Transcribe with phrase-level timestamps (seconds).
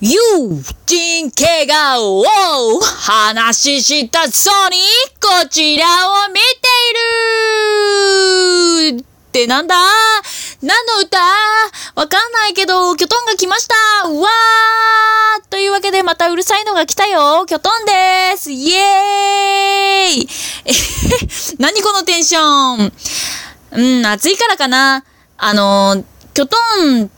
[0.00, 0.16] 友
[0.86, 4.76] 人怪我を話したそうに
[5.20, 6.40] こちらを見て
[8.92, 9.74] いるってなんだ？
[10.62, 11.18] 何の歌？
[11.96, 14.08] わかんないけど、キョトンが来ました。
[14.08, 15.48] うわー！
[15.50, 17.44] というわけでまたうるさいのが来たよ。
[17.46, 18.52] キョトンです。
[18.52, 20.28] イエーイ！
[21.58, 22.40] 何このテンショ
[22.84, 22.92] ン？
[23.72, 25.04] うん、暑いからかな。
[25.38, 26.04] あの、
[26.34, 27.10] キョトン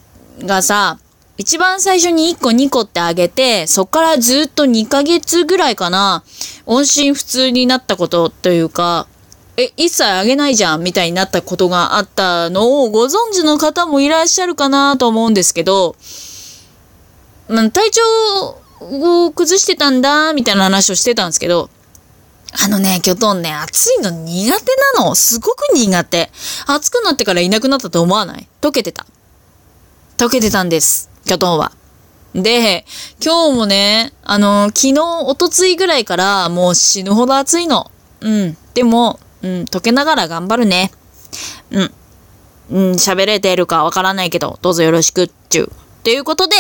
[0.46, 0.98] がさ、
[1.40, 6.22] 一番最初に1個2個ってあげて、そっからずっと2ヶ月ぐらいかな、
[6.66, 9.06] 音信不通になったことというか、
[9.56, 15.96] え、一切あげないじゃんみたいになったことがあったのをご存知の方もいらっしゃるかなと思うんですけど、
[17.48, 18.02] まあ、体調
[18.82, 21.70] を崩してたんだ、みたいな話をしてたんですけど、
[22.62, 24.64] あのね、キョトンね、暑いの苦手
[24.96, 25.14] なの。
[25.14, 26.30] すごく苦手。
[26.66, 28.46] 暑くなってからいなくなったと思わない？
[28.60, 29.06] 溶けてた。
[30.18, 31.09] 溶けてたんです。
[31.30, 31.70] キョトンは。
[32.34, 32.84] で、
[33.24, 37.88] 今日もね、あの、昨日、おとついぐらいからもう死ぬほど暑いの。
[38.20, 38.56] うん。
[38.74, 40.90] でも、うん、溶けながら頑張るね。
[41.70, 41.92] うん。
[42.70, 45.70] うん、喋れてるかわからないけど、どうぞよろしくっちゅう。
[46.02, 46.56] ということで、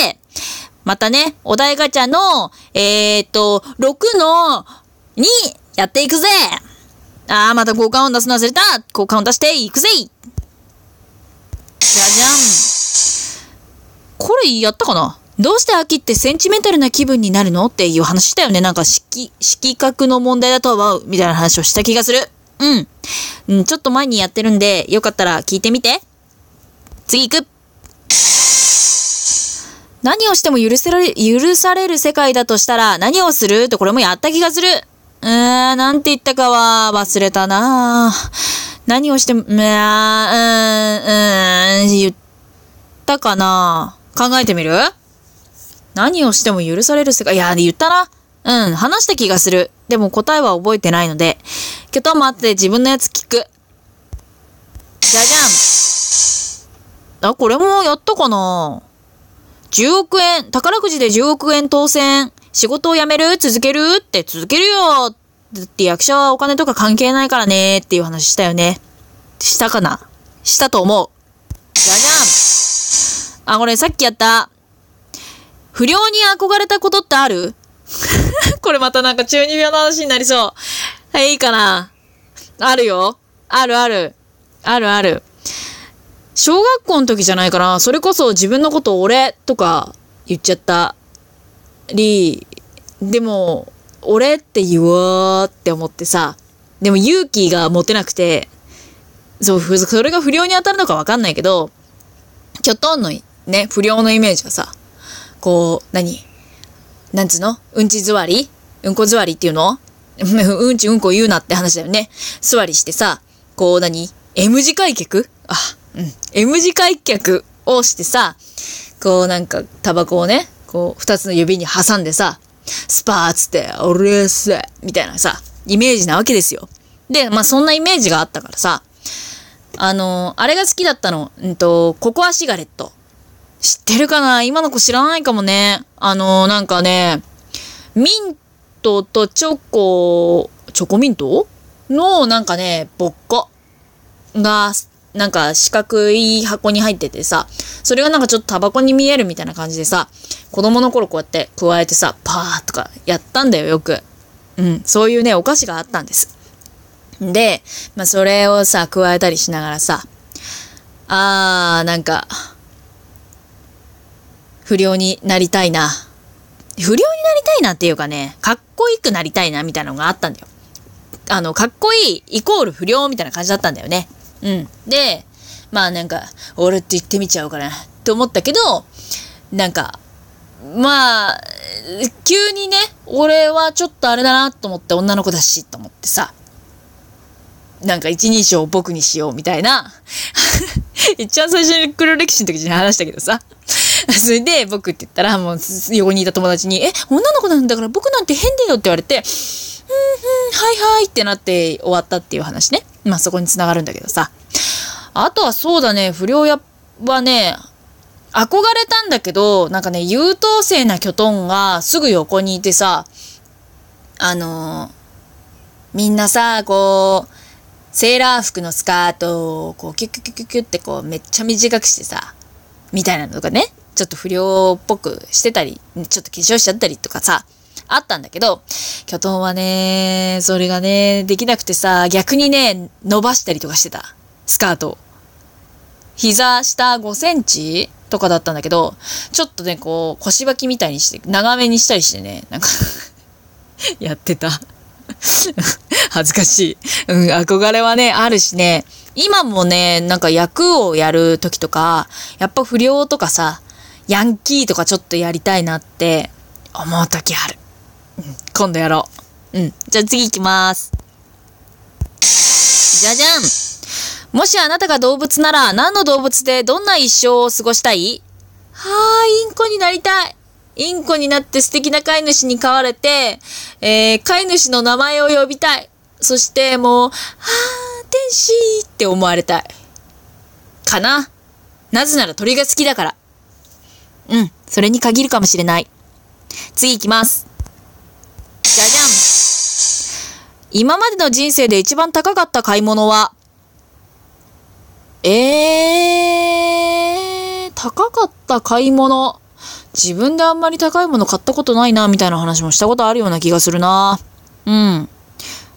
[0.84, 4.64] またね、お題ガチャの、えー、っと、6の
[5.16, 5.24] 2、
[5.74, 6.28] やっていくぜ
[7.26, 8.60] あー、また交換音出すの忘れた
[8.94, 12.26] 交換音出していくぜじゃじゃ
[12.76, 12.79] ん
[14.30, 15.18] これやったかな？
[15.40, 17.66] どうして秋ってセンチメンタルな気分になるの？
[17.66, 18.60] っていう話したよね。
[18.60, 21.08] なんか色、色覚の問題だとは思う。
[21.08, 22.20] みたいな話をした気がする。
[23.48, 23.64] うん。
[23.64, 26.00] ちょっと前にやってるんで、よかったら聞いてみて。
[27.08, 27.48] 次行く
[30.04, 33.68] 何をしても許せられ、許される世界だとしたら何をする？
[33.68, 34.68] とこれもやった気がする。
[35.22, 38.12] うーん、なんて言ったかは忘れたな
[38.86, 42.14] 何をしても、うーん、うーん、言っ
[43.06, 44.76] たかな考えてみる？
[45.94, 47.34] 何をしても許される世界。
[47.34, 48.08] いや、言ったな。
[48.42, 49.70] うん、話した気がする。
[49.88, 51.36] でも答えは覚えてないので、
[51.90, 53.44] きょと待って自分のやつ聞く。
[55.00, 57.30] じゃじゃん。
[57.32, 58.82] あ、これもやったかな
[59.70, 62.32] ?10 億円、宝くじで10億円当選。
[62.52, 63.36] 仕事を辞める？
[63.36, 63.98] 続ける？
[63.98, 65.10] って続けるよ
[65.52, 68.80] だって役者はお金とか関係ないからねっていう話したよね。
[69.40, 70.00] したかな？
[70.44, 71.08] したと思う。
[71.74, 72.69] じゃじゃん。
[73.52, 74.48] あ、これさっきやった。
[75.72, 77.56] 不良に憧れたことってある？
[78.62, 80.54] これまたなんか中二病の話になりそ
[81.12, 81.16] う。
[81.16, 81.90] はい、いいかな。
[82.60, 83.18] あるよ。
[83.48, 84.14] あるある。
[84.62, 85.24] あるある。
[86.36, 87.80] 小学校の時じゃないかな。
[87.80, 89.96] それこそ自分のこと俺とか
[90.26, 90.94] 言っちゃった
[91.88, 92.46] り、
[93.02, 93.72] でも、
[94.02, 96.36] 俺って言おうって思ってさ、
[96.80, 98.48] でも勇気が持てなくて、
[99.40, 101.70] そう、それが不良に当たるのかわかんないけど、
[102.62, 103.10] キョトンの
[103.46, 104.72] ね、不良のイメージはさ、
[105.40, 106.24] こう、何？
[107.12, 107.58] なんつうの？
[107.72, 108.48] うんち座り？
[108.82, 109.78] うんこ座りっていうの？
[110.20, 112.10] うんちうんこ言うなって話だよね。
[112.40, 113.20] 座りしてさ、
[113.56, 115.28] こう何 ?M 字開脚？
[115.48, 115.54] あ、
[115.96, 116.12] うん。
[116.32, 118.36] M 字開脚をしてさ、
[119.02, 126.68] こうなんかタバコをね、こう二つの指に挟んでさ、スパーつって、俺っすみたいなさ、イメージなわけですよ。
[127.08, 128.82] で、まあそんなイメージがあったからさ、
[129.78, 131.32] あのあれが好きだったの。
[131.40, 132.92] うんと、ココアシガレット。
[133.60, 134.42] 知ってるかな？
[134.42, 135.82] 今の子知らないかもね。
[135.96, 137.22] あのなんかね、
[137.94, 138.36] ミン
[138.82, 141.46] トとチョコ、チョコミント？
[141.90, 143.48] のなんかね、ぼっこ
[144.34, 144.72] が、
[145.12, 150.08] なんか四角い箱に入っててさ、それがなんかちょっとタバコに見えるみたいな感じでさ、
[150.52, 154.02] 子供の頃こうやって加えてさ、パーとかやったんだよ、よく。
[154.56, 156.38] うん、そういうね、お菓子があったんです。
[157.20, 157.62] で、
[157.96, 160.04] まあ、それをさ、加えたりしながらさ、
[161.08, 162.28] あー、なんか、
[164.70, 165.88] 不良になりたいな。
[166.78, 170.46] 不良になりたいなっていうかね、かっこよくなりたいなみたいなのがあったんだよ。
[171.28, 174.08] あの、かっこいいイコール不良みたいな感じだったんだよね。
[174.42, 174.68] うん。
[174.86, 175.24] で、
[175.72, 176.22] まあなんか、
[176.56, 177.72] 俺って言ってみちゃおうかなっ
[178.04, 178.84] て思ったけど、
[179.50, 179.98] なんか、
[180.76, 181.40] まあ、
[182.24, 186.32] 急にね、俺はちょっとあれだなと思って女の子だしと思ってさ、
[187.82, 189.92] なんか一人称を僕にしようみたいな。
[191.18, 193.40] 一番最初に黒歴史の時に話したけどさ。
[194.18, 195.58] それで僕って言ったらもう
[195.90, 202.84] 横にいた友達に、え、女の子なんだから僕なんて変だよって言われて、うんうん、はいはいってなって終わったっていう話ね。
[203.04, 204.30] まあそこに繋がるんだけどさ。
[205.12, 206.60] あとはそうだね、不良や
[207.04, 207.56] はね、
[208.32, 213.04] 憧れたんだけど、なんかね、優等生なキョトンがすぐ横にいてさ、
[214.18, 215.00] あのー
[215.92, 217.34] みんなさ、こう、
[217.90, 222.32] セーラー服のスカートを、こう、キュキュキュキュってこう、めっちゃ短くしてさ、
[222.92, 227.44] みたいなのとかね、ちょっと不良っぽくしてたり、ちょっと化粧しちゃったりとかさ、
[227.86, 228.62] あったんだけど、
[229.04, 234.14] キョトンはね、それがね、できなくてさ、逆にね、伸ばしたりとかしてた。
[234.46, 234.96] スカート。
[236.16, 238.94] 膝下5センチとかだったんだけど、
[239.32, 242.68] ちょっとね、こう、腰履きみたいにして、長めにしたりしてね、なんか
[244.00, 244.48] やってた。
[246.08, 247.12] 恥ずかしい。
[247.12, 252.08] うん、憧れはね、あるしね、今もね、なんか役をやる時とか、
[252.38, 253.60] やっぱ不良とかさ、
[254.10, 256.30] ヤンキーとかちょっとやりたいなって
[256.74, 257.56] 思う時ある。
[258.18, 259.08] うん、今度やろ
[259.52, 259.58] う。
[259.60, 259.72] うん。
[259.86, 260.90] じゃあ次行きます。
[262.20, 263.42] じゃじゃん
[264.36, 268.20] もしあなたが動物なら何の動物でどんな一生を過ごしたい？
[268.72, 270.36] はあ、インコになりたい。
[270.74, 273.38] インコになって素敵な飼い主に飼われて、
[273.80, 275.88] えー、飼い主の名前を呼びたい。
[276.20, 278.52] そしてもう、はあ、天使
[278.84, 279.64] って思われたい。
[280.84, 281.30] かな？
[281.92, 283.14] なぜなら鳥が好きだから。
[284.30, 285.86] うん、それに限るかもしれない。
[286.74, 287.46] 次行きます。
[288.62, 289.06] じゃじゃん。
[290.72, 293.32] 今までの人生で一番高かった買い物は？
[295.22, 299.40] えー、高かった買い物。
[299.92, 304.18] 自分であんまり高いもの買ったことないな、みたいな話もしたことあるような気がするな。
[304.64, 305.08] うん。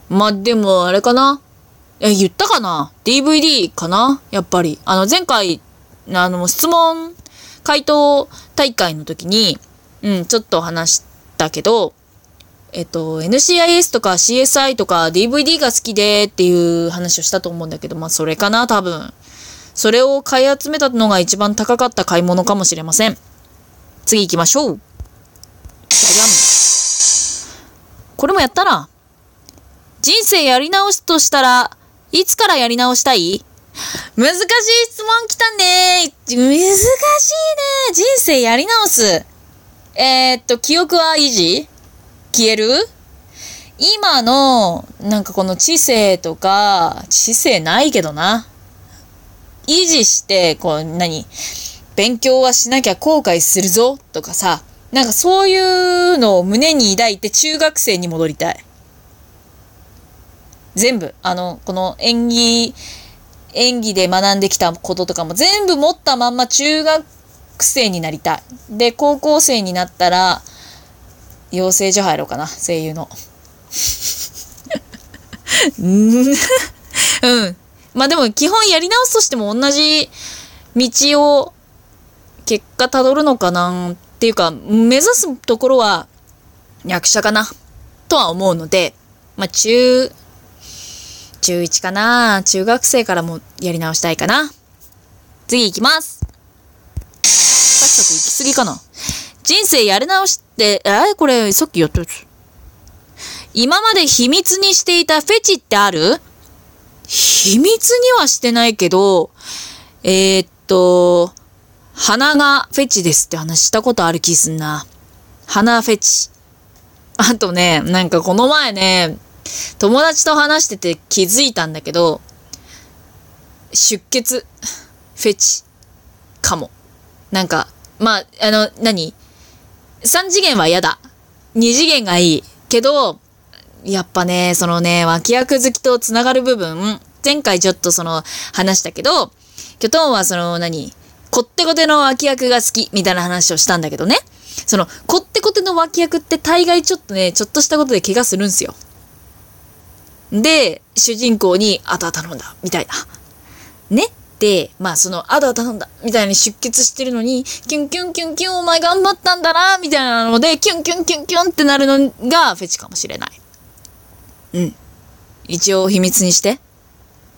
[0.09, 1.41] ま、でも、あれかな。
[1.99, 4.21] え、言ったかな ?DVD かな？
[4.29, 4.79] やっぱり。
[4.85, 5.59] あの、前回、
[6.13, 7.15] あの、質問、
[7.63, 9.57] 回答大会の時に、
[10.01, 11.04] うん、ちょっと話し
[11.38, 11.94] たけど、
[12.74, 19.13] えっと、NCIS とか CSI とか DVD が好きでっていう話をしたと思うんだけど、まあ、それかな、多分。
[19.75, 23.18] それを買い集めたのが一番高かった買い物かもしれません。
[24.06, 24.80] 次行きましょう。
[25.89, 26.27] じゃじゃん。
[28.18, 28.89] これもやったな。
[30.01, 31.77] 人生やり直すとしたら、
[32.12, 33.45] いつからやり直したい？
[34.15, 34.45] 難しい
[34.91, 36.13] 質問来たね。
[36.27, 36.73] 難しいね。
[37.93, 39.25] 人生やり直す。
[39.95, 41.67] えー、っと、記憶は維持？
[42.31, 42.87] 消える？
[43.79, 48.47] 今の、なんかこの知性とか、知性ないけどな。
[49.67, 51.25] 維持して、こう、何？
[51.95, 54.61] 勉強はしなきゃ後悔するぞとかさ、
[54.91, 55.57] なんかそうい
[56.13, 58.65] うのを胸に抱いて中学生に戻りたい。
[60.75, 62.73] 全部、あの、この演技、
[63.53, 67.05] 演技で学んできたこととかも全部持ったまんま中学
[67.59, 68.44] 生になりたい。
[68.69, 70.41] で、高校生になったら、
[71.51, 73.09] 養成所入ろうかな、声優の。
[75.79, 76.35] うん。
[77.94, 80.09] まあでも基本やり直すとしても同じ
[80.75, 81.53] 道を
[82.45, 86.07] 結果たどるのかなっていうか、目指すところは
[86.85, 87.47] 役者かな
[88.09, 88.94] とは思うので、
[89.38, 90.11] まあ中、
[91.44, 94.50] 中1かな中学生からもやり直したいかな。
[95.48, 96.22] 次行きます。
[97.22, 98.81] さっさと行き過ぎかな。
[99.44, 102.25] 人生やり直しって、え、これさっきやったやつ。
[103.54, 106.22] 今まで秘密にしていたフェチってある？
[107.06, 109.30] 秘密にはしてないけど、
[110.01, 111.34] えー、っと、
[111.94, 114.86] 鼻がフェチですって話したことある気すんな。
[115.45, 116.30] 鼻フェチ。
[117.18, 119.18] あとね、なんかこの前ね、
[119.80, 122.22] 友達と話してて気づいたんだけど、
[123.74, 124.45] 出血、
[125.16, 125.63] フェチ、
[126.42, 126.69] かも。
[127.31, 127.68] なんか、
[128.00, 129.13] まあ、あの、何
[130.01, 131.00] ?3 次元は嫌だ。
[131.56, 132.44] 2次元がいい。
[132.69, 133.19] けど、
[133.83, 138.23] やっぱね、そのね、脇役好きと繋がる部分、前回ちょっとその
[138.54, 139.31] 話したけど、
[139.80, 140.94] キョトンはその何、
[141.30, 144.18] こってこての脇役が好きみたいな話をしたんだけどね。
[144.66, 148.76] その、こってこての脇役って大概ちょっとね、ちょっとしたことで怪我するんすよ。
[150.33, 152.94] で、主人公に、あとは頼んだ、みたいな。
[153.95, 154.07] ね
[154.40, 163.31] で、まあその、あとは頼んだ、みたいに出血してるのに、キュンキュンキュンキュン、お前頑張ったんだな、みたいなので、キュンキュンキュンキュンってなるのがフェチかもしれない。
[164.54, 164.75] うん。
[165.47, 166.59] 一応秘密にして。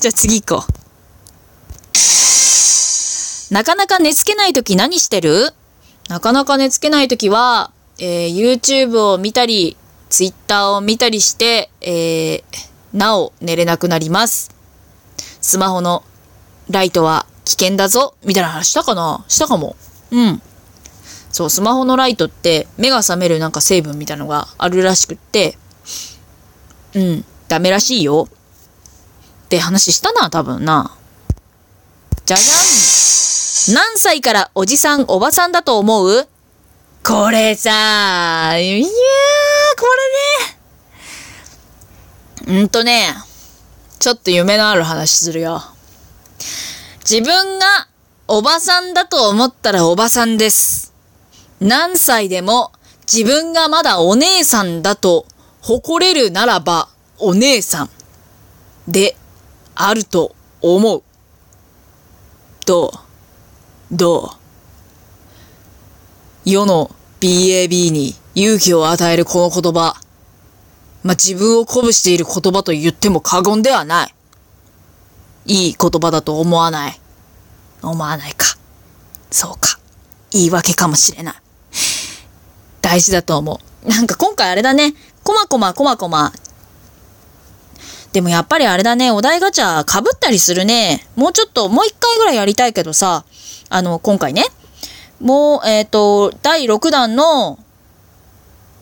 [0.00, 0.78] じゃあ次行こう。
[3.54, 5.54] なかなか寝つけないとき何してる？
[6.08, 9.76] なかなか寝つけないときは、えー、YouTube を見たり、
[10.10, 12.42] Twitter を見たりして、えー、
[12.92, 14.50] なお寝れなくなります。
[15.40, 16.02] スマホの
[16.70, 19.24] ライトは危険だぞみたいな話したかな？
[19.28, 19.76] したかも。
[20.10, 20.42] うん。
[21.30, 25.56] そう、スマホのライトって目が覚めるなんか成分みたいのがあるらしくって、
[26.94, 28.28] うん、ダメらしいよ。
[29.46, 30.94] って話したな、多分な。
[32.26, 36.28] じゃじゃん何歳からおじさん、おばさんだと思う？
[37.08, 38.90] これさあ、いやー、こ
[42.46, 42.60] れね。
[42.60, 43.14] うんとね、
[43.98, 45.62] ちょっと夢のある話するよ。
[47.08, 47.88] 自分が
[48.26, 50.92] おばさんだと思ったらおばさんです。
[51.60, 52.72] 何歳でも
[53.10, 55.24] 自分がまだお姉さんだと
[55.62, 57.90] 誇れるならばお姉さん
[58.86, 59.16] で
[59.74, 61.02] あると思う。
[62.66, 63.96] どう？
[63.96, 64.28] どう？
[66.44, 70.00] 世の BAB に勇気を与えるこの言葉。
[71.02, 74.14] まあ、自分を鼓舞している言葉と言っても過言ではない。
[75.46, 77.00] いい言葉だと思わない。
[77.82, 78.56] 思わないか。
[79.30, 79.78] そうか。
[80.30, 81.34] 言い訳かもしれない。
[82.82, 83.88] 大事だと思う。
[83.88, 84.94] なんか今回あれだね。
[85.24, 86.32] こまこまこまこま。
[88.12, 89.10] でもやっぱりあれだね。
[89.10, 91.06] お題ガチャ被ったりするね。
[91.16, 93.24] もうちょっと、もう一回ぐらいやりたいけどさ。
[93.70, 94.44] あの、今回ね。
[95.20, 97.58] もう、えっ、と、第6弾の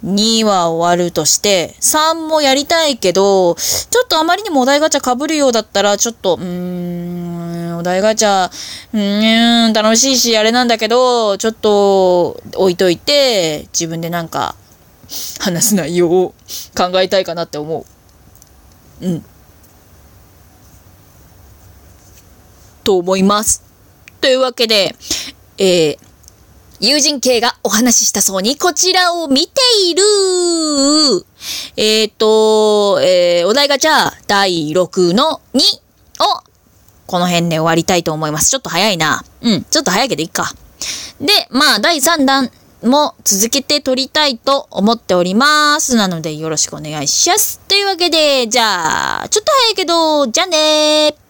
[0.05, 8.50] 2は終わるとして、3もやりたいけど、ちょっとあまりにもお題ガチャ被るようだったら、ちょっと、うーん、お題ガチャ、
[8.93, 14.55] うーん、楽しいし、あれなんだけど、ちょっと置いといて、自分でなんか、
[15.40, 16.35] 話す内容を
[16.76, 17.87] 考えたいかなって思
[19.00, 19.07] う。
[19.07, 19.25] うん。
[22.85, 23.64] と思います。
[24.21, 24.95] というわけで、
[25.59, 25.99] えー、
[26.80, 30.02] 友人系がお話ししたそうにこちらを見ている
[31.76, 35.61] えっ、と、えー、お題ガチャ第6の2
[36.25, 36.42] を
[37.06, 38.50] この辺で終わりたいと思います。
[38.50, 39.23] ちょっと早いな。
[39.42, 40.52] うん、ちょっと早いけどいいか。
[41.21, 42.50] で、まあ、第3弾
[42.83, 45.97] も続けて撮りたいと思っております。
[45.97, 47.61] なのでよろしくお願いします。
[47.68, 51.25] というわけで、じゃあ、ちょっと早いけど、じゃあねー。